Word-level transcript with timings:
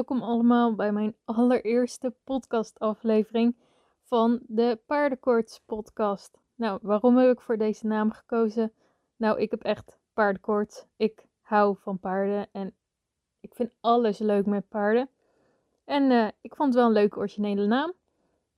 welkom 0.00 0.28
allemaal 0.28 0.74
bij 0.74 0.92
mijn 0.92 1.16
allereerste 1.24 2.14
podcastaflevering 2.24 3.56
van 4.02 4.40
de 4.46 4.78
Paardenkoorts 4.86 5.60
podcast. 5.66 6.38
Nou, 6.54 6.78
waarom 6.82 7.16
heb 7.16 7.30
ik 7.30 7.40
voor 7.40 7.56
deze 7.56 7.86
naam 7.86 8.10
gekozen? 8.10 8.72
Nou, 9.16 9.40
ik 9.40 9.50
heb 9.50 9.62
echt 9.62 9.98
paardenkoorts. 10.12 10.84
Ik 10.96 11.26
hou 11.40 11.76
van 11.80 11.98
paarden 11.98 12.48
en 12.52 12.74
ik 13.40 13.54
vind 13.54 13.74
alles 13.80 14.18
leuk 14.18 14.46
met 14.46 14.68
paarden. 14.68 15.08
En 15.84 16.10
eh, 16.10 16.28
ik 16.40 16.54
vond 16.54 16.68
het 16.68 16.78
wel 16.78 16.86
een 16.86 17.00
leuke 17.00 17.18
originele 17.18 17.66
naam. 17.66 17.92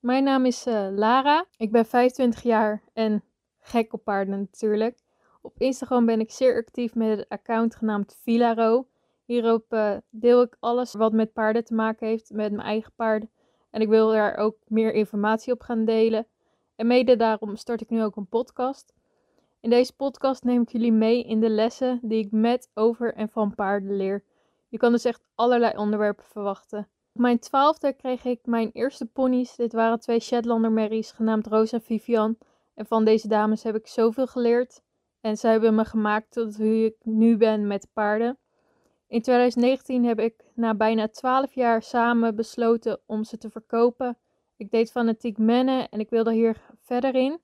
Mijn 0.01 0.25
naam 0.25 0.47
is 0.47 0.67
uh, 0.67 0.89
Lara. 0.91 1.47
Ik 1.57 1.73
ben 1.73 1.87
25 1.87 2.43
jaar 2.43 2.83
en 2.93 3.25
gek 3.61 3.93
op 3.93 4.05
paarden 4.05 4.39
natuurlijk. 4.39 4.99
Op 5.41 5.59
Instagram 5.59 6.07
ben 6.07 6.21
ik 6.21 6.31
zeer 6.31 6.57
actief 6.57 6.95
met 6.95 7.19
het 7.19 7.29
account 7.29 7.75
genaamd 7.75 8.19
Vilaro. 8.23 8.87
Hierop 9.33 9.73
uh, 9.73 9.97
deel 10.11 10.43
ik 10.43 10.57
alles 10.61 10.93
wat 10.93 11.13
met 11.13 11.33
paarden 11.33 11.65
te 11.65 11.75
maken 11.75 12.07
heeft, 12.07 12.31
met 12.31 12.53
mijn 12.53 12.67
eigen 12.67 12.93
paarden. 12.97 13.31
En 13.71 13.81
ik 13.81 13.89
wil 13.89 14.11
daar 14.11 14.37
ook 14.37 14.57
meer 14.67 14.93
informatie 14.93 15.53
op 15.53 15.61
gaan 15.61 15.85
delen. 15.85 16.27
En 16.77 16.87
mede 16.87 17.17
daarom 17.17 17.57
start 17.57 17.81
ik 17.81 17.91
nu 17.91 18.03
ook 18.03 18.17
een 18.17 18.29
podcast. 18.29 18.95
In 19.61 19.71
deze 19.71 19.97
podcast 19.97 20.45
neem 20.45 20.63
ik 20.63 20.69
jullie 20.69 20.93
mee 20.93 21.25
in 21.25 21.41
de 21.41 21.49
lessen 21.49 22.01
die 22.03 22.25
ik 22.25 22.31
met, 22.31 22.71
over 22.75 23.15
en 23.15 23.29
van 23.29 23.55
paarden 23.55 23.97
leer. 23.97 24.25
Je 24.69 24.77
kan 24.77 24.93
dus 24.93 25.05
echt 25.05 25.25
allerlei 25.35 25.77
onderwerpen 25.77 26.25
verwachten. 26.25 26.89
Op 27.13 27.21
mijn 27.21 27.39
twaalfde 27.39 27.93
kreeg 27.93 28.25
ik 28.25 28.47
mijn 28.47 28.71
eerste 28.73 29.07
ponies. 29.07 29.57
Dit 29.57 29.73
waren 29.73 30.01
twee 30.01 30.21
Shetlander 30.21 30.73
Merries 30.73 31.13
genaamd 31.13 31.47
Rosa 31.47 31.77
en 31.77 31.83
Vivian. 31.83 32.37
En 32.75 32.87
van 32.87 33.05
deze 33.05 33.29
dames 33.29 33.63
heb 33.63 33.75
ik 33.75 33.87
zoveel 33.87 34.27
geleerd. 34.27 34.83
En 35.21 35.37
zij 35.37 35.51
hebben 35.51 35.75
me 35.75 35.85
gemaakt 35.85 36.31
tot 36.31 36.57
wie 36.57 36.87
ik 36.87 36.97
nu 37.03 37.37
ben 37.37 37.67
met 37.67 37.89
paarden. 37.93 38.37
In 39.13 39.23
2019 39.23 40.05
heb 40.05 40.19
ik 40.21 40.45
na 40.55 40.75
bijna 40.75 41.09
12 41.09 41.55
jaar 41.55 41.83
samen 41.83 42.37
besloten 42.37 43.01
om 43.07 43.25
ze 43.25 43.39
te 43.39 43.51
verkopen. 43.51 44.19
Ik 44.57 44.71
deed 44.71 44.91
fanatiek 44.91 45.39
mennen 45.39 45.89
en 45.89 46.01
ik 46.01 46.11
wilde 46.11 46.33
hier 46.33 46.57
verder 46.81 47.15
in. 47.15 47.41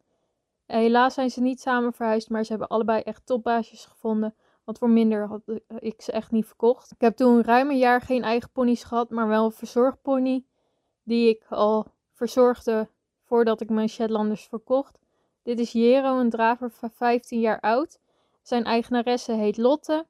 Helaas 0.66 1.14
zijn 1.14 1.30
ze 1.30 1.40
niet 1.40 1.60
samen 1.60 1.92
verhuisd, 1.92 2.30
maar 2.30 2.44
ze 2.44 2.50
hebben 2.50 2.68
allebei 2.68 3.02
echt 3.02 3.26
topbaasjes 3.26 3.84
gevonden. 3.84 4.34
Want 4.64 4.78
voor 4.78 4.90
minder 4.90 5.26
had 5.26 5.40
ik 5.78 6.02
ze 6.02 6.12
echt 6.12 6.30
niet 6.30 6.46
verkocht. 6.46 6.90
Ik 6.90 7.00
heb 7.00 7.16
toen 7.16 7.42
ruim 7.42 7.70
een 7.70 7.78
jaar 7.78 8.00
geen 8.00 8.22
eigen 8.22 8.50
ponies 8.50 8.84
gehad, 8.84 9.10
maar 9.10 9.28
wel 9.28 9.44
een 9.44 9.52
verzorgpony. 9.52 10.44
Die 11.02 11.28
ik 11.28 11.44
al 11.48 11.86
verzorgde 12.12 12.88
voordat 13.24 13.60
ik 13.60 13.70
mijn 13.70 13.88
Shetlanders 13.88 14.46
verkocht. 14.46 14.98
Dit 15.42 15.58
is 15.58 15.72
Jero, 15.72 16.18
een 16.18 16.30
draver 16.30 16.70
van 16.70 16.90
15 16.90 17.40
jaar 17.40 17.60
oud. 17.60 18.00
Zijn 18.42 18.64
eigenaresse 18.64 19.32
heet 19.32 19.56
Lotte. 19.56 20.06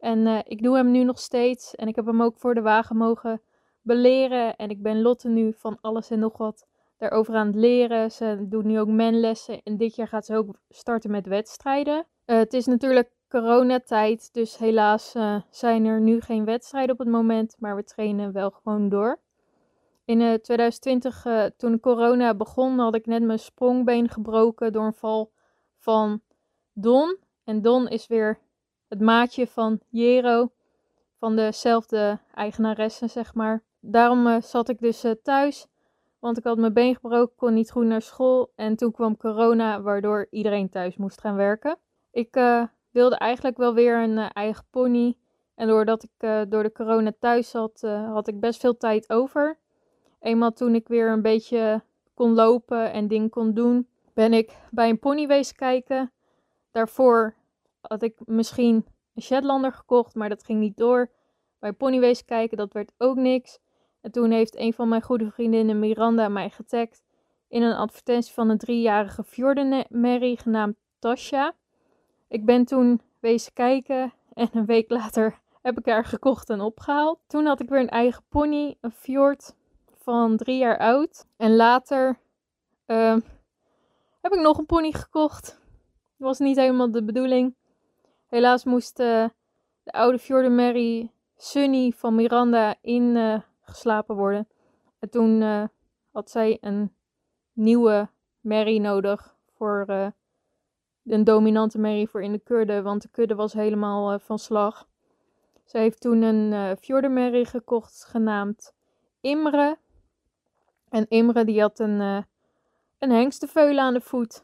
En 0.00 0.18
uh, 0.18 0.38
ik 0.44 0.62
doe 0.62 0.76
hem 0.76 0.90
nu 0.90 1.04
nog 1.04 1.18
steeds. 1.18 1.74
En 1.74 1.88
ik 1.88 1.96
heb 1.96 2.06
hem 2.06 2.22
ook 2.22 2.38
voor 2.38 2.54
de 2.54 2.62
wagen 2.62 2.96
mogen 2.96 3.42
beleren. 3.82 4.56
En 4.56 4.70
ik 4.70 4.82
ben 4.82 5.02
Lotte 5.02 5.28
nu 5.28 5.52
van 5.52 5.78
alles 5.80 6.10
en 6.10 6.18
nog 6.18 6.36
wat 6.36 6.66
daarover 6.96 7.34
aan 7.34 7.46
het 7.46 7.56
leren. 7.56 8.10
Ze 8.10 8.46
doet 8.48 8.64
nu 8.64 8.80
ook 8.80 8.88
menlessen. 8.88 9.62
En 9.62 9.76
dit 9.76 9.96
jaar 9.96 10.08
gaat 10.08 10.26
ze 10.26 10.36
ook 10.36 10.54
starten 10.68 11.10
met 11.10 11.26
wedstrijden. 11.26 12.06
Uh, 12.26 12.36
het 12.36 12.52
is 12.52 12.66
natuurlijk 12.66 13.10
coronatijd. 13.28 14.32
Dus 14.32 14.58
helaas 14.58 15.14
uh, 15.14 15.40
zijn 15.50 15.84
er 15.84 16.00
nu 16.00 16.20
geen 16.20 16.44
wedstrijden 16.44 16.92
op 16.92 16.98
het 16.98 17.08
moment. 17.08 17.56
Maar 17.58 17.76
we 17.76 17.84
trainen 17.84 18.32
wel 18.32 18.50
gewoon 18.50 18.88
door. 18.88 19.18
In 20.04 20.18
2020, 20.18 21.26
toen 21.56 21.80
corona 21.80 22.34
begon, 22.34 22.78
had 22.78 22.94
ik 22.94 23.06
net 23.06 23.22
mijn 23.22 23.38
sprongbeen 23.38 24.08
gebroken 24.08 24.72
door 24.72 24.84
een 24.84 24.94
val 24.94 25.32
van 25.78 26.20
Don. 26.72 27.18
En 27.44 27.62
Don 27.62 27.88
is 27.88 28.06
weer 28.06 28.38
het 28.90 29.00
maatje 29.00 29.46
van 29.46 29.80
Jero, 29.88 30.50
van 31.18 31.36
dezelfde 31.36 32.18
eigenaresse, 32.34 33.06
zeg 33.06 33.34
maar. 33.34 33.62
Daarom 33.80 34.26
uh, 34.26 34.40
zat 34.40 34.68
ik 34.68 34.78
dus 34.80 35.04
uh, 35.04 35.12
thuis, 35.22 35.66
want 36.18 36.38
ik 36.38 36.44
had 36.44 36.58
mijn 36.58 36.72
been 36.72 36.94
gebroken, 36.94 37.36
kon 37.36 37.54
niet 37.54 37.70
goed 37.70 37.84
naar 37.84 38.02
school. 38.02 38.52
En 38.54 38.76
toen 38.76 38.92
kwam 38.92 39.16
corona, 39.16 39.82
waardoor 39.82 40.26
iedereen 40.30 40.68
thuis 40.68 40.96
moest 40.96 41.20
gaan 41.20 41.36
werken. 41.36 41.76
Ik 42.10 42.36
uh, 42.36 42.64
wilde 42.90 43.16
eigenlijk 43.16 43.56
wel 43.56 43.74
weer 43.74 44.02
een 44.02 44.18
eigen 44.18 44.64
pony. 44.70 45.16
En 45.54 45.68
doordat 45.68 46.02
ik 46.02 46.50
door 46.50 46.62
de 46.62 46.72
corona 46.72 47.12
thuis 47.18 47.50
zat, 47.50 47.80
had 48.12 48.28
ik 48.28 48.40
best 48.40 48.60
veel 48.60 48.76
tijd 48.76 49.10
over. 49.10 49.58
Eenmaal 50.20 50.52
toen 50.52 50.74
ik 50.74 50.88
weer 50.88 51.10
een 51.10 51.22
beetje 51.22 51.82
kon 52.14 52.34
lopen 52.34 52.92
en 52.92 53.08
dingen 53.08 53.28
kon 53.28 53.54
doen, 53.54 53.88
ben 54.14 54.32
ik 54.32 54.56
bij 54.70 54.88
een 54.88 54.98
pony 54.98 55.26
wezen 55.26 55.56
kijken. 55.56 56.12
Daarvoor 56.70 57.34
had 57.80 58.02
ik 58.02 58.16
misschien 58.24 58.86
een 59.14 59.22
Shetlander 59.22 59.72
gekocht, 59.72 60.14
maar 60.14 60.28
dat 60.28 60.44
ging 60.44 60.60
niet 60.60 60.76
door. 60.76 61.10
Bij 61.58 61.72
Ponywees 61.72 62.24
kijken, 62.24 62.56
dat 62.56 62.72
werd 62.72 62.92
ook 62.98 63.16
niks. 63.16 63.58
En 64.00 64.10
toen 64.10 64.30
heeft 64.30 64.56
een 64.56 64.72
van 64.72 64.88
mijn 64.88 65.02
goede 65.02 65.30
vriendinnen, 65.30 65.78
Miranda, 65.78 66.28
mij 66.28 66.50
getagd 66.50 67.02
in 67.48 67.62
een 67.62 67.76
advertentie 67.76 68.34
van 68.34 68.48
een 68.48 68.58
driejarige 68.58 69.24
Fjordenmerrie 69.24 70.38
genaamd 70.38 70.76
Tasha. 70.98 71.54
Ik 72.28 72.44
ben 72.44 72.64
toen 72.64 73.00
wezen 73.18 73.52
kijken 73.52 74.12
en 74.34 74.48
een 74.52 74.66
week 74.66 74.90
later 74.90 75.40
heb 75.62 75.78
ik 75.78 75.86
haar 75.86 76.04
gekocht 76.04 76.50
en 76.50 76.60
opgehaald. 76.60 77.18
Toen 77.26 77.46
had 77.46 77.60
ik 77.60 77.68
weer 77.68 77.80
een 77.80 77.88
eigen 77.88 78.22
pony, 78.28 78.76
een 78.80 78.92
Fjord 78.92 79.54
van 80.02 80.36
drie 80.36 80.58
jaar 80.58 80.78
oud. 80.78 81.26
En 81.36 81.56
later 81.56 82.18
uh, 82.86 83.16
heb 84.20 84.32
ik 84.32 84.40
nog 84.40 84.58
een 84.58 84.66
pony 84.66 84.92
gekocht. 84.92 85.44
Dat 86.16 86.28
was 86.28 86.38
niet 86.38 86.56
helemaal 86.56 86.90
de 86.90 87.04
bedoeling. 87.04 87.54
Helaas 88.30 88.64
moest 88.64 89.00
uh, 89.00 89.28
de 89.82 89.92
oude 89.92 90.18
Fjorden 90.18 90.54
Mary 90.54 91.10
Sunny 91.36 91.92
van 91.96 92.14
Miranda 92.14 92.74
ingeslapen 92.80 94.14
uh, 94.14 94.20
worden. 94.20 94.48
En 94.98 95.10
toen 95.10 95.40
uh, 95.40 95.64
had 96.10 96.30
zij 96.30 96.58
een 96.60 96.94
nieuwe 97.52 98.08
Mary 98.40 98.78
nodig 98.78 99.36
voor 99.56 99.84
een 101.04 101.24
dominante 101.24 101.78
Mary 101.78 102.06
voor 102.06 102.22
in 102.22 102.32
de 102.32 102.38
kudde, 102.38 102.82
want 102.82 103.02
de 103.02 103.08
kudde 103.08 103.34
was 103.34 103.52
helemaal 103.52 104.18
van 104.18 104.38
slag. 104.38 104.88
Ze 105.64 105.78
heeft 105.78 106.00
toen 106.00 106.22
een 106.22 106.52
uh, 106.52 106.70
Fjordenmerrie 106.80 107.46
gekocht 107.46 108.04
genaamd 108.04 108.74
Imre. 109.20 109.78
En 110.88 111.08
Imre 111.08 111.44
die 111.44 111.60
had 111.60 111.78
een, 111.78 112.00
uh, 112.00 112.22
een 112.98 113.10
hengsteveulen 113.10 113.84
aan 113.84 113.94
de 113.94 114.00
voet. 114.00 114.42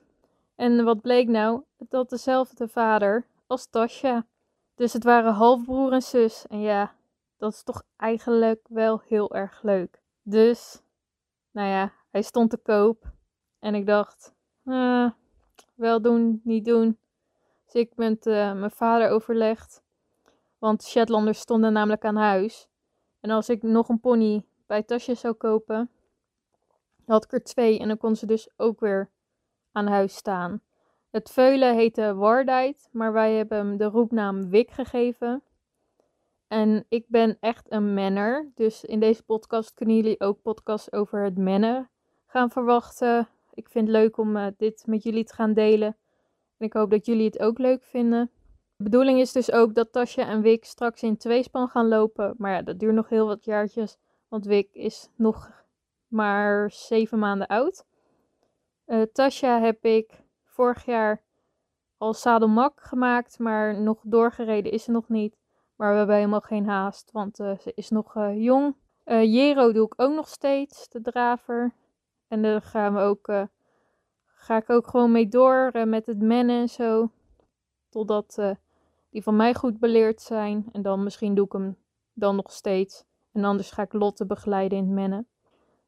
En 0.57 0.85
wat 0.85 1.01
bleek 1.01 1.29
nou? 1.29 1.63
Had 1.91 2.11
dezelfde 2.11 2.69
vader 2.69 3.27
als 3.47 3.67
Tasja. 3.67 4.27
Dus 4.75 4.93
het 4.93 5.05
waren 5.05 5.33
halfbroer 5.33 5.93
en 5.93 6.03
zus. 6.03 6.47
En 6.47 6.61
ja, 6.61 6.95
dat 7.37 7.53
is 7.53 7.63
toch 7.63 7.83
eigenlijk 7.97 8.67
wel 8.69 9.01
heel 9.07 9.35
erg 9.35 9.63
leuk. 9.63 10.03
Dus, 10.23 10.83
nou 11.51 11.69
ja, 11.69 11.93
hij 12.11 12.23
stond 12.23 12.51
te 12.51 12.57
koop. 12.57 13.13
En 13.59 13.75
ik 13.75 13.87
dacht, 13.87 14.35
uh, 14.65 15.11
wel 15.75 16.03
doen, 16.03 16.41
niet 16.45 16.65
doen. 16.65 16.99
Dus 17.65 17.75
ik 17.75 17.97
met 17.97 18.27
uh, 18.27 18.53
mijn 18.53 18.71
vader 18.71 19.11
overlegd. 19.11 19.83
Want 20.59 20.85
Shetlanders 20.85 21.39
stonden 21.39 21.73
namelijk 21.73 22.05
aan 22.05 22.17
huis. 22.17 22.69
En 23.21 23.31
als 23.31 23.49
ik 23.49 23.63
nog 23.63 23.89
een 23.89 24.01
pony 24.01 24.45
bij 24.67 24.83
Tasja 24.83 25.15
zou 25.15 25.35
kopen, 25.35 25.91
had 27.07 27.25
ik 27.25 27.33
er 27.33 27.43
twee. 27.43 27.79
En 27.79 27.89
dan 27.89 27.97
kon 27.97 28.17
ze 28.17 28.27
dus 28.27 28.49
ook 28.57 28.81
weer 28.81 29.11
aan 29.73 29.87
huis 29.87 30.17
staan. 30.17 30.61
Het 31.17 31.31
veulen 31.31 31.75
heette 31.75 32.15
Wardite, 32.15 32.89
maar 32.91 33.13
wij 33.13 33.35
hebben 33.35 33.59
hem 33.59 33.77
de 33.77 33.85
roepnaam 33.85 34.51
Wik 34.51 34.71
gegeven. 34.71 35.43
En 36.49 36.85
ik 36.89 37.05
ben 37.09 37.37
echt 37.41 37.73
een 37.73 37.95
manner, 37.95 38.51
dus 38.55 38.85
in 38.85 39.01
deze 39.01 39.23
podcast 39.23 39.75
kunnen 39.75 39.97
jullie 39.97 40.21
ook 40.21 40.43
podcasts 40.43 40.93
over 40.93 41.25
het 41.25 41.37
mennen 41.37 41.91
gaan 42.27 42.51
verwachten. 42.51 43.29
Ik 43.55 43.69
vind 43.69 43.87
het 43.89 43.97
leuk 43.97 44.17
om 44.17 44.37
uh, 44.37 44.47
dit 44.57 44.87
met 44.87 45.03
jullie 45.03 45.25
te 45.25 45.35
gaan 45.35 45.53
delen. 45.53 45.97
En 46.57 46.67
ik 46.67 46.73
hoop 46.73 46.91
dat 46.91 47.07
jullie 47.07 47.27
het 47.27 47.41
ook 47.41 47.59
leuk 47.59 47.85
vinden. 47.85 48.31
De 48.77 48.85
bedoeling 48.85 49.21
is 49.21 49.33
dus 49.33 49.53
ook 49.53 49.75
dat 49.75 49.93
Tasja 49.93 50.29
en 50.29 50.43
Wik 50.43 50.65
straks 50.65 51.03
in 51.03 51.17
tweespan 51.17 51.69
gaan 51.69 51.89
lopen. 51.89 52.35
Maar 52.39 52.53
ja, 52.53 52.63
dat 52.63 52.79
duurt 52.79 52.95
nog 52.95 53.09
heel 53.09 53.27
wat 53.27 53.45
jaartjes, 53.45 53.97
want 54.29 54.45
Wik 54.45 54.69
is 54.73 55.09
nog 55.15 55.65
maar 56.07 56.71
zeven 56.71 57.19
maanden 57.19 57.47
oud. 57.47 57.85
Uh, 58.87 59.03
Tasja 59.03 59.61
heb 59.61 59.85
ik 59.85 60.25
vorig 60.57 60.85
jaar 60.85 61.23
al 61.97 62.15
sadelmak 62.15 62.81
gemaakt, 62.83 63.39
maar 63.39 63.81
nog 63.81 64.01
doorgereden 64.03 64.73
is 64.73 64.85
ze 64.85 64.91
nog 64.91 65.09
niet. 65.09 65.37
Maar 65.77 65.91
we 65.91 65.97
hebben 65.97 66.17
helemaal 66.17 66.41
geen 66.41 66.67
haast, 66.67 67.11
want 67.13 67.41
uh, 67.41 67.59
ze 67.59 67.73
is 67.75 67.91
nog 67.91 68.15
uh, 68.15 68.43
jong. 68.43 68.77
Uh, 69.05 69.23
Jero 69.23 69.73
doe 69.73 69.87
ik 69.87 69.95
ook 69.97 70.15
nog 70.15 70.29
steeds, 70.29 70.89
de 70.89 71.01
draver. 71.01 71.75
En 72.29 72.43
daar 72.43 72.63
gaan 72.63 72.95
we 72.95 73.01
ook, 73.01 73.27
ga 74.25 74.57
ik 74.57 74.71
ook 74.71 74.87
gewoon 74.87 75.13
mee 75.13 75.29
door 75.29 75.71
met 75.85 76.07
het 76.07 76.23
mennen 76.23 76.61
en 76.61 76.69
zo. 76.69 77.11
Totdat 77.89 78.39
die 79.11 79.23
van 79.23 79.37
mij 79.37 79.55
goed 79.55 79.79
beleerd 79.79 80.21
zijn. 80.21 80.69
En 80.73 80.83
dan 80.83 81.03
misschien 81.03 81.35
doe 81.35 81.45
ik 81.45 81.53
hem 81.53 81.77
dan 82.13 82.37
nog 82.37 82.53
steeds. 82.53 83.05
En 83.33 83.45
anders 83.45 83.71
ga 83.71 83.83
ik 83.83 83.93
Lotte 83.93 84.27
begeleiden 84.27 84.79
in 84.79 84.85
het 84.85 84.93
mennen. 84.93 85.29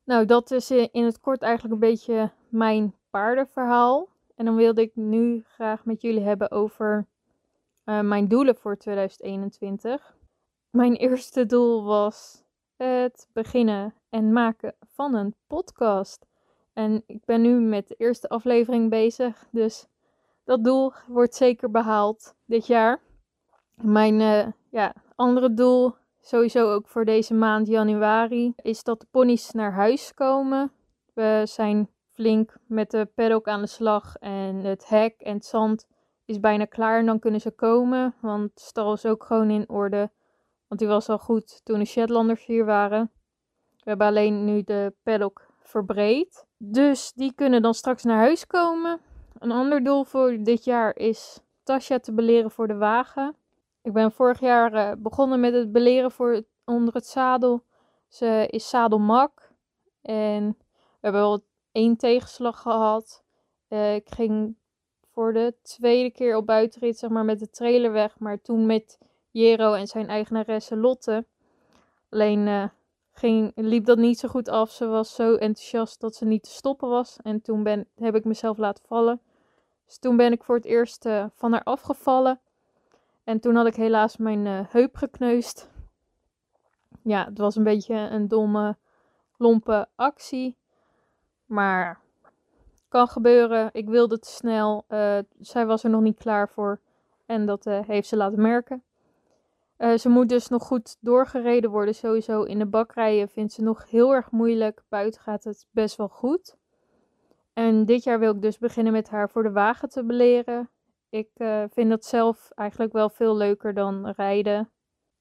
Nou, 0.05 0.25
dat 0.25 0.51
is 0.51 0.71
in 0.71 1.05
het 1.05 1.21
kort 1.21 1.43
eigenlijk 1.43 1.75
een 1.75 1.89
beetje 1.89 2.31
mijn 2.49 2.95
paardenverhaal. 3.11 4.09
En 4.39 4.45
dan 4.45 4.57
wilde 4.57 4.81
ik 4.81 4.97
nu 4.97 5.43
graag 5.47 5.85
met 5.85 6.01
jullie 6.01 6.23
hebben 6.23 6.51
over 6.51 7.07
uh, 7.85 8.01
mijn 8.01 8.29
doelen 8.29 8.57
voor 8.57 8.77
2021. 8.77 10.17
Mijn 10.71 10.95
eerste 11.07 11.47
doel 11.47 11.85
was 11.85 12.45
het 12.77 13.29
beginnen 13.33 13.95
en 14.09 14.33
maken 14.33 14.75
van 14.87 15.15
een 15.15 15.35
podcast. 15.47 16.27
En 16.73 17.03
ik 17.07 17.25
ben 17.25 17.43
nu 17.43 17.61
met 17.61 17.89
de 17.89 17.95
eerste 17.95 18.29
aflevering 18.29 18.91
bezig, 18.91 19.49
dus 19.51 19.87
dat 20.45 20.65
doel 20.65 20.93
wordt 21.07 21.35
zeker 21.35 21.71
behaald 21.71 22.35
dit 22.45 22.67
jaar. 22.67 23.01
Mijn 23.75 24.21
uh, 24.21 24.47
ja, 24.71 24.95
andere 25.15 25.55
doel, 25.55 25.95
sowieso 26.21 26.73
ook 26.73 26.89
voor 26.89 27.05
deze 27.05 27.35
maand 27.35 27.67
januari, 27.67 28.53
is 28.57 28.83
dat 28.83 29.01
de 29.01 29.07
ponies 29.11 29.51
naar 29.51 29.73
huis 29.73 30.15
komen. 30.15 30.73
We 31.15 31.43
zijn 31.45 31.89
flink 32.19 32.57
met 32.67 32.91
de 32.91 33.09
paddock 33.15 33.49
aan 33.49 33.61
de 33.61 33.67
slag 33.67 34.17
en 34.17 34.57
het 34.57 34.89
hek 34.89 35.21
en 35.21 35.35
het 35.35 35.45
zand 35.45 35.87
is 36.25 36.41
bijna 36.41 36.65
klaar. 36.65 36.99
En 36.99 37.07
dan 37.07 37.19
kunnen 37.19 37.41
ze 37.41 37.51
komen, 37.51 38.15
want 38.21 38.55
de 38.55 38.61
stal 38.61 38.93
is 38.93 39.07
ook 39.07 39.25
gewoon 39.25 39.51
in 39.51 39.69
orde. 39.69 40.11
Want 40.69 40.81
die 40.81 40.89
was 40.89 41.09
al 41.09 41.19
goed 41.19 41.61
toen 41.65 41.79
de 41.79 41.85
Shetlanders 41.85 42.45
hier 42.45 42.65
waren. 42.65 43.11
We 43.71 43.91
hebben 43.91 44.07
alleen 44.07 44.45
nu 44.45 44.63
de 44.63 44.95
paddock 45.03 45.47
verbreed. 45.61 46.47
Dus 46.57 47.13
die 47.13 47.33
kunnen 47.35 47.63
dan 47.63 47.75
straks 47.75 48.03
naar 48.03 48.19
huis 48.19 48.47
komen. 48.47 49.01
Een 49.39 49.53
ander 49.53 49.85
doel 49.85 50.05
voor 50.05 50.39
dit 50.43 50.65
jaar 50.65 50.97
is 50.97 51.41
Tasja 51.63 51.99
te 51.99 52.13
beleren 52.13 52.51
voor 52.51 52.69
de 52.69 52.77
wagen. 52.77 53.37
Ik 53.83 53.93
ben 53.93 54.13
vorig 54.13 54.41
jaar 54.41 54.75
uh, 54.75 54.93
begonnen 54.99 55.41
met 55.41 55.53
het 55.53 55.73
beleren 55.73 56.11
voor 56.11 56.43
onder 56.65 56.95
het 56.95 57.07
zadel. 57.07 57.63
Ze 58.09 58.47
is 58.51 58.69
zadelmak. 58.69 59.53
En 60.03 60.57
we 60.59 60.99
hebben 61.01 61.21
wel 61.21 61.47
één 61.73 61.97
tegenslag 61.97 62.61
gehad. 62.61 63.23
Uh, 63.69 63.95
ik 63.95 64.11
ging 64.11 64.57
voor 65.13 65.33
de 65.33 65.55
tweede 65.63 66.11
keer 66.11 66.37
op 66.37 66.47
buitenrit, 66.47 66.99
zeg 66.99 67.11
maar, 67.11 67.25
met 67.25 67.39
de 67.39 67.51
trailer 67.51 67.93
weg. 67.93 68.19
Maar 68.19 68.41
toen 68.41 68.67
met 68.67 68.99
Jero 69.31 69.73
en 69.73 69.87
zijn 69.87 70.09
eigenaresse 70.09 70.77
Lotte. 70.77 71.27
Alleen 72.09 72.47
uh, 72.47 72.69
ging, 73.13 73.53
liep 73.55 73.85
dat 73.85 73.99
niet 73.99 74.19
zo 74.19 74.29
goed 74.29 74.49
af. 74.49 74.71
Ze 74.71 74.87
was 74.87 75.15
zo 75.15 75.35
enthousiast 75.35 76.01
dat 76.01 76.15
ze 76.15 76.25
niet 76.25 76.43
te 76.43 76.51
stoppen 76.51 76.89
was. 76.89 77.17
En 77.23 77.43
toen 77.43 77.63
ben, 77.63 77.89
heb 77.95 78.15
ik 78.15 78.25
mezelf 78.25 78.59
laten 78.59 78.85
vallen. 78.87 79.21
Dus 79.87 79.99
toen 79.99 80.17
ben 80.17 80.33
ik 80.33 80.45
voor 80.45 80.55
het 80.55 80.65
eerst 80.65 81.07
uh, 81.07 81.27
van 81.35 81.53
haar 81.53 81.63
afgevallen. 81.63 82.41
En 83.25 83.41
toen 83.41 83.55
had 83.55 83.67
ik 83.67 83.75
helaas 83.75 84.17
mijn 84.17 84.47
heup 84.47 84.97
gekneusd. 84.97 85.69
Ja, 87.03 87.25
het 87.25 87.39
was 87.39 87.57
een 87.57 87.65
beetje 87.65 87.95
een 87.95 88.29
domme, 88.29 88.77
lompe 89.37 89.89
actie. 89.95 90.58
Maar 91.49 92.01
kan 92.89 93.09
gebeuren. 93.09 93.69
Ik 93.73 93.89
wilde 93.89 94.19
te 94.19 94.29
snel. 94.29 94.85
Uh, 94.89 95.19
zij 95.39 95.67
was 95.67 95.85
er 95.85 95.91
nog 95.91 96.01
niet 96.01 96.19
klaar 96.19 96.49
voor. 96.49 96.81
En 97.27 97.47
dat 97.47 97.65
heeft 97.65 98.09
ze 98.09 98.17
laten 98.17 98.43
merken. 98.43 98.83
Uh, 99.79 99.97
ze 99.97 100.09
moet 100.09 100.29
dus 100.29 100.49
nog 100.49 100.63
goed 100.63 100.97
doorgereden 101.01 101.71
worden. 101.71 101.95
Sowieso 101.95 102.43
in 102.43 102.59
de 102.59 102.67
bakrijen 102.67 103.29
vindt 103.29 103.53
ze 103.53 103.63
nog 103.63 103.91
heel 103.91 104.15
erg 104.15 104.31
moeilijk. 104.31 104.83
Buiten 104.89 105.21
gaat 105.21 105.45
het 105.45 105.67
best 105.71 105.97
wel 105.97 106.09
goed. 106.09 106.57
En 107.53 107.85
dit 107.85 108.05
jaar 108.05 108.19
wil 108.19 108.35
ik 108.35 108.43
dus 108.43 108.59
beginnen 108.59 108.93
met 108.93 109.09
haar 109.09 109.31
voor 109.31 109.43
de 109.43 109.51
wagen 109.51 109.89
te 109.89 110.05
beleren. 110.05 110.71
Ik 111.09 111.31
vind 111.71 111.91
dat 111.91 112.05
zelf 112.05 112.51
eigenlijk 112.55 112.93
wel 112.93 113.11
veel 113.11 113.37
leuker 113.37 113.75
dan 113.75 114.09
rijden. 114.09 114.71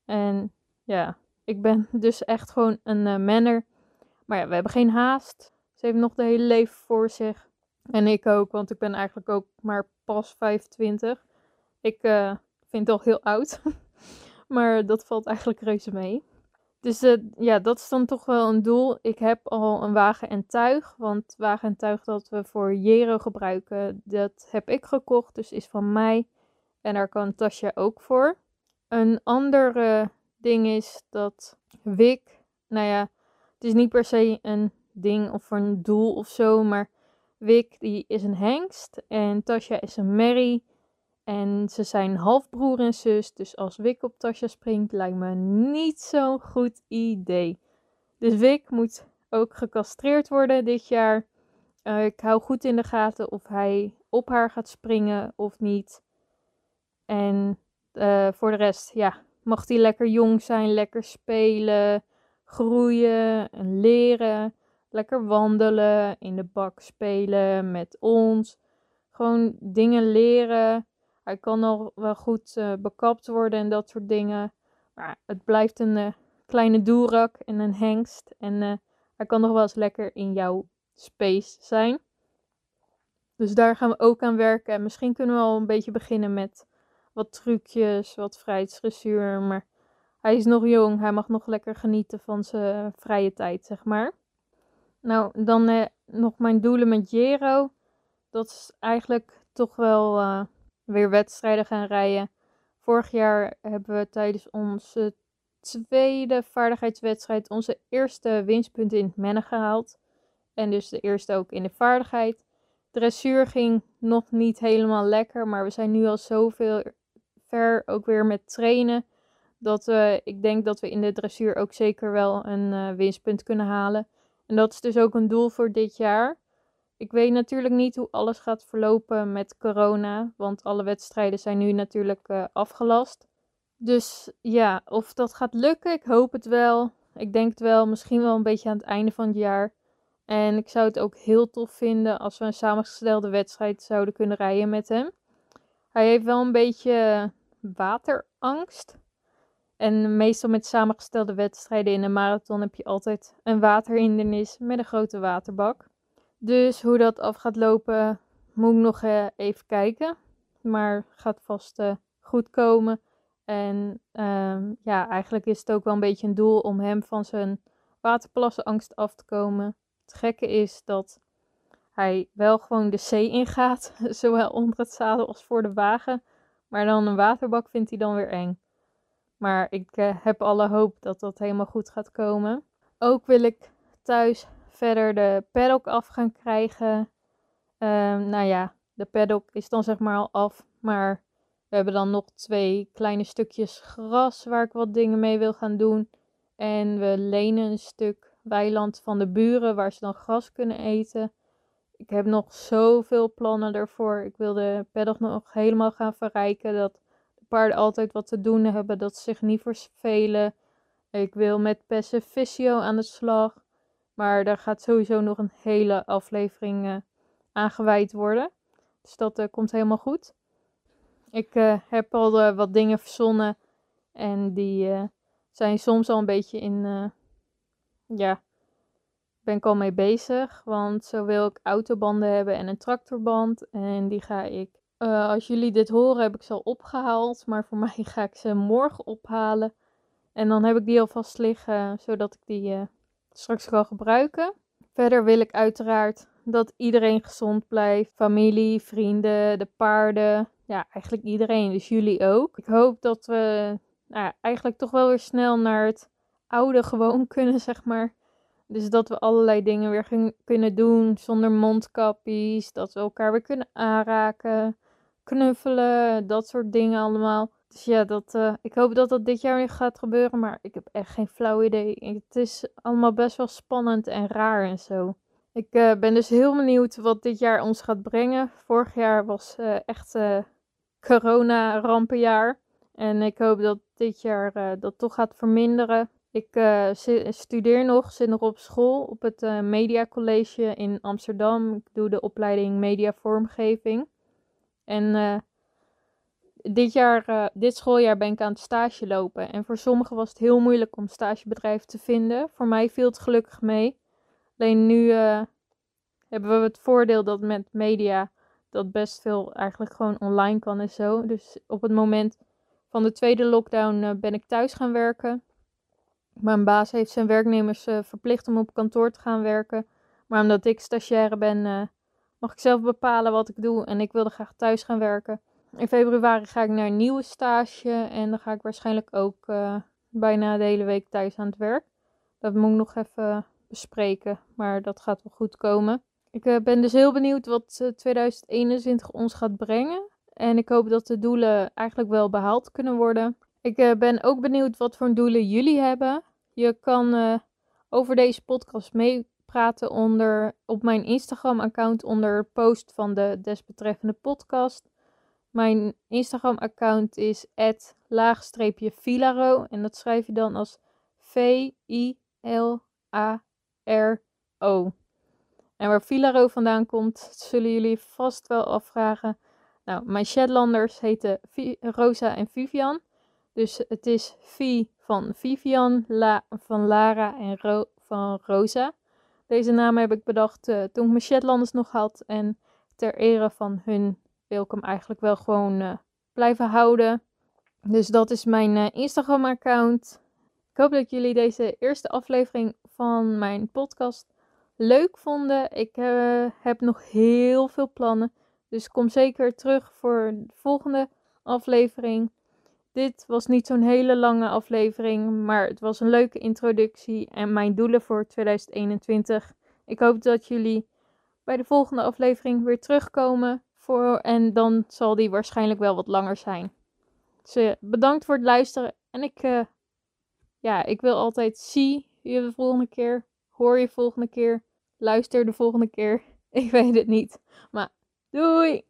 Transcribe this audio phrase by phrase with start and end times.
[0.05, 0.53] En
[0.83, 3.65] ja, ik ben dus echt gewoon een manner.
[4.25, 5.51] Maar ja, we hebben geen haast.
[5.77, 7.49] Ze heeft nog de hele leven voor zich.
[7.91, 11.25] En ik ook, want ik ben eigenlijk ook maar pas 25.
[11.81, 12.35] Ik uh,
[12.65, 13.59] vind het al heel oud.
[14.47, 16.23] Maar dat valt eigenlijk reuze mee.
[16.79, 18.97] Dus uh, ja, dat is dan toch wel een doel.
[19.01, 20.95] Ik heb al een wagen en tuig.
[20.97, 25.35] Want wagen en tuig dat we voor Jero gebruiken, dat heb ik gekocht.
[25.35, 26.27] Dus is van mij.
[26.81, 28.37] En daar kan Tasja ook voor.
[28.87, 33.09] Een ander ding is dat Wik, nou ja,
[33.53, 34.71] het is niet per se een
[35.01, 36.63] ding of een doel of zo.
[36.63, 36.89] Maar
[37.37, 40.63] Wik die is een hengst en Tasja is een merrie.
[41.23, 45.99] En ze zijn halfbroer en zus, dus als Wik op Tasja springt, lijkt me niet
[45.99, 47.59] zo'n goed idee.
[48.17, 51.25] Dus Wik moet ook gecastreerd worden dit jaar.
[51.83, 56.01] Uh, ik hou goed in de gaten of hij op haar gaat springen of niet.
[57.05, 57.59] En
[57.93, 62.03] uh, voor de rest, ja, mag hij lekker jong zijn, lekker spelen,
[62.43, 64.53] groeien en leren.
[64.97, 68.57] Lekker wandelen, in de bak spelen met ons.
[69.11, 70.87] Gewoon dingen leren
[71.27, 74.53] hij kan nog wel goed uh, bekapt worden en dat soort dingen.
[74.93, 76.07] Maar het blijft een uh,
[76.45, 78.35] kleine doerak en een hengst.
[78.37, 78.73] En uh,
[79.15, 81.99] hij kan nog wel eens lekker in jouw space zijn.
[83.35, 84.73] Dus daar gaan we ook aan werken.
[84.73, 86.67] En misschien kunnen we al een beetje beginnen met
[87.13, 89.41] wat trucjes, wat vrijheidsdressuur.
[89.41, 89.65] Maar
[90.21, 90.99] hij is nog jong.
[90.99, 94.11] Hij mag nog lekker genieten van zijn vrije tijd, zeg maar.
[95.07, 97.71] Nou, dan nog mijn doelen met Jero.
[98.29, 100.45] Dat is eigenlijk toch wel
[100.83, 102.31] weer wedstrijden gaan rijden.
[102.79, 105.15] Vorig jaar hebben we tijdens onze
[105.59, 109.97] tweede vaardigheidswedstrijd onze eerste winstpunten in het mennen gehaald.
[110.53, 112.43] En dus de eerste ook in de vaardigheid.
[112.91, 116.83] Dressuur ging nog niet helemaal lekker, maar we zijn nu al zoveel
[117.47, 119.05] ver ook weer met trainen.
[119.57, 123.43] Dat we, ik denk dat we in de dressuur ook zeker wel een uh, winstpunt
[123.43, 124.07] kunnen halen.
[124.47, 126.37] En dat is dus ook een doel voor dit jaar.
[126.97, 131.71] Ik weet natuurlijk niet hoe alles gaat verlopen met corona, want alle wedstrijden zijn nu
[131.71, 133.27] natuurlijk uh, afgelast.
[133.77, 136.91] Dus ja, of dat gaat lukken, ik hoop het wel.
[137.15, 139.73] Ik denk het wel, misschien wel een beetje aan het einde van het jaar.
[140.25, 144.37] En ik zou het ook heel tof vinden als we een samengestelde wedstrijd zouden kunnen
[144.37, 145.11] rijden met hem.
[145.91, 148.97] Hij heeft wel een beetje waterangst.
[149.77, 154.85] En meestal met samengestelde wedstrijden in een marathon heb je altijd een waterhindernis met een
[154.85, 155.87] grote waterbak.
[156.37, 158.19] Dus hoe dat af gaat lopen,
[158.53, 160.17] moet ik nog uh, even kijken.
[160.61, 163.01] Maar gaat vast uh, goed komen.
[163.45, 167.25] En um, ja, eigenlijk is het ook wel een beetje een doel om hem van
[167.25, 167.61] zijn
[168.01, 169.75] waterplassenangst af te komen.
[170.05, 171.19] Het gekke is dat
[171.91, 176.23] hij wel gewoon de zee ingaat, zowel onder het zadel als voor de wagen.
[176.67, 178.59] Maar dan een waterbak vindt hij dan weer eng.
[179.37, 182.63] Maar ik uh, heb alle hoop dat dat helemaal goed gaat komen.
[182.97, 186.97] Ook wil ik thuis verder de paddock af gaan krijgen.
[187.77, 190.65] Um, nou ja, de paddock is dan zeg maar al af.
[190.79, 191.23] Maar
[191.69, 195.77] we hebben dan nog twee kleine stukjes gras waar ik wat dingen mee wil gaan
[195.77, 196.09] doen.
[196.55, 201.31] En we lenen een stuk weiland van de buren waar ze dan gras kunnen eten.
[201.95, 204.21] Ik heb nog zoveel plannen ervoor.
[204.21, 206.73] Ik wil de paddock nog helemaal gaan verrijken.
[206.73, 206.99] Dat
[207.47, 208.97] paarden altijd wat te doen hebben.
[208.97, 210.53] Dat ze zich niet vervelen.
[211.11, 213.65] Ik wil met Pesce aan de slag.
[214.13, 216.95] Maar daar gaat sowieso nog een hele aflevering uh,
[217.51, 218.51] aan gewijd worden.
[219.01, 220.33] Dus dat uh, komt helemaal goed.
[221.31, 223.57] Ik uh, heb al wat dingen verzonnen.
[224.11, 225.09] En die
[225.51, 227.11] zijn soms al een beetje in.
[228.05, 228.41] ja,
[229.41, 230.61] ben ik al mee bezig.
[230.65, 233.69] Want zo wil ik autobanden hebben en een tractorband.
[233.69, 234.69] En die ga ik.
[234.97, 237.45] Als jullie dit horen, heb ik ze al opgehaald.
[237.45, 239.73] Maar voor mij ga ik ze morgen ophalen.
[240.33, 242.87] En dan heb ik die alvast liggen, zodat ik die
[243.31, 244.53] straks kan gebruiken.
[244.93, 248.11] Verder wil ik uiteraard dat iedereen gezond blijft.
[248.15, 250.49] Familie, vrienden, de paarden.
[250.65, 251.71] Ja, eigenlijk iedereen.
[251.71, 252.57] Dus jullie ook.
[252.57, 253.73] Ik hoop dat we
[254.07, 256.09] nou, eigenlijk toch wel weer snel naar het
[256.47, 258.13] oude gewoon kunnen, zeg maar.
[258.67, 262.71] Dus dat we allerlei dingen weer kunnen doen zonder mondkapjes.
[262.71, 264.77] Dat we elkaar weer kunnen aanraken.
[265.27, 267.51] Knuffelen, dat soort dingen allemaal.
[267.67, 270.73] Dus ja, dat, uh, ik hoop dat dat dit jaar weer gaat gebeuren, maar ik
[270.73, 271.97] heb echt geen flauw idee.
[271.99, 275.15] Het is allemaal best wel spannend en raar en zo.
[275.53, 278.51] Ik uh, ben dus heel benieuwd wat dit jaar ons gaat brengen.
[278.65, 280.15] Vorig jaar was uh, echt
[280.99, 282.59] corona-rampenjaar.
[282.95, 286.09] En ik hoop dat dit jaar dat toch gaat verminderen.
[286.31, 286.47] Ik
[287.29, 291.73] studeer nog, zit nog op school op het Media College in Amsterdam.
[291.73, 294.07] Ik doe de opleiding Media Vormgeving.
[294.87, 295.43] En
[296.73, 299.51] dit, jaar, uh, dit schooljaar ben ik aan het stage lopen.
[299.51, 302.49] En voor sommigen was het heel moeilijk om stagebedrijf te vinden.
[302.53, 303.97] Voor mij viel het gelukkig mee.
[304.57, 305.41] Alleen nu uh,
[306.27, 308.31] hebben we het voordeel dat met media
[308.69, 311.25] dat best veel eigenlijk gewoon online kan en zo.
[311.25, 312.37] Dus op het moment
[312.89, 315.43] van de tweede lockdown ben ik thuis gaan werken.
[316.33, 319.87] Mijn baas heeft zijn werknemers verplicht om op kantoor te gaan werken.
[320.27, 321.89] Maar omdat ik stagiaire ben,
[322.37, 323.85] mag ik zelf bepalen wat ik doe.
[323.85, 325.41] En ik wilde graag thuis gaan werken.
[325.77, 329.75] In februari ga ik naar een nieuwe stage en dan ga ik waarschijnlijk ook uh,
[330.09, 331.83] bijna de hele week thuis aan het werk.
[332.39, 336.01] Dat moet ik nog even bespreken, maar dat gaat wel goed komen.
[336.31, 340.09] Ik uh, ben dus heel benieuwd wat 2021 ons gaat brengen.
[340.33, 343.37] En ik hoop dat de doelen eigenlijk wel behaald kunnen worden.
[343.61, 346.23] Ik ben ook benieuwd wat voor doelen jullie hebben.
[346.53, 347.39] Je kan
[347.89, 348.93] over deze podcast
[349.47, 354.89] meepraten onder, op mijn Instagram-account onder post van de desbetreffende podcast.
[355.49, 357.45] Mijn Instagram-account is
[358.07, 358.91] laagstreepje
[359.69, 360.77] En dat schrijf je dan als
[361.17, 362.21] V-I-L-A-R-O.
[365.77, 369.37] En waar Filaro vandaan komt, zullen jullie vast wel afvragen.
[369.85, 371.39] Nou, mijn Shetlanders heten
[371.79, 372.99] Rosa en Vivian.
[373.53, 378.93] Dus het is V van Vivian, La van Lara en Ro van Rosa.
[379.47, 382.23] Deze namen heb ik bedacht uh, toen ik mijn Shetlanders nog had.
[382.25, 382.57] En
[382.95, 385.97] ter ere van hun wil ik hem eigenlijk wel gewoon uh,
[386.33, 387.21] blijven houden.
[387.81, 390.21] Dus dat is mijn uh, Instagram-account.
[390.71, 394.33] Ik hoop dat jullie deze eerste aflevering van mijn podcast
[394.75, 395.71] leuk vonden.
[395.71, 395.95] Ik
[396.61, 398.33] heb nog heel veel plannen.
[398.69, 401.09] Dus kom zeker terug voor de volgende
[401.43, 402.31] aflevering.
[402.97, 407.75] Dit was niet zo'n hele lange aflevering, maar het was een leuke introductie en mijn
[407.75, 409.53] doelen voor 2021.
[409.85, 410.87] Ik hoop dat jullie
[411.43, 416.35] bij de volgende aflevering weer terugkomen voor, en dan zal die waarschijnlijk wel wat langer
[416.35, 416.73] zijn.
[417.41, 418.93] Dus uh, bedankt voor het luisteren.
[419.09, 419.65] En ik, uh,
[420.59, 423.25] ja, ik wil altijd zie je de volgende keer.
[423.49, 424.63] Hoor je volgende keer.
[424.97, 426.21] Luister de volgende keer.
[426.49, 427.39] Ik weet het niet.
[427.71, 427.89] Maar
[428.29, 428.85] doei!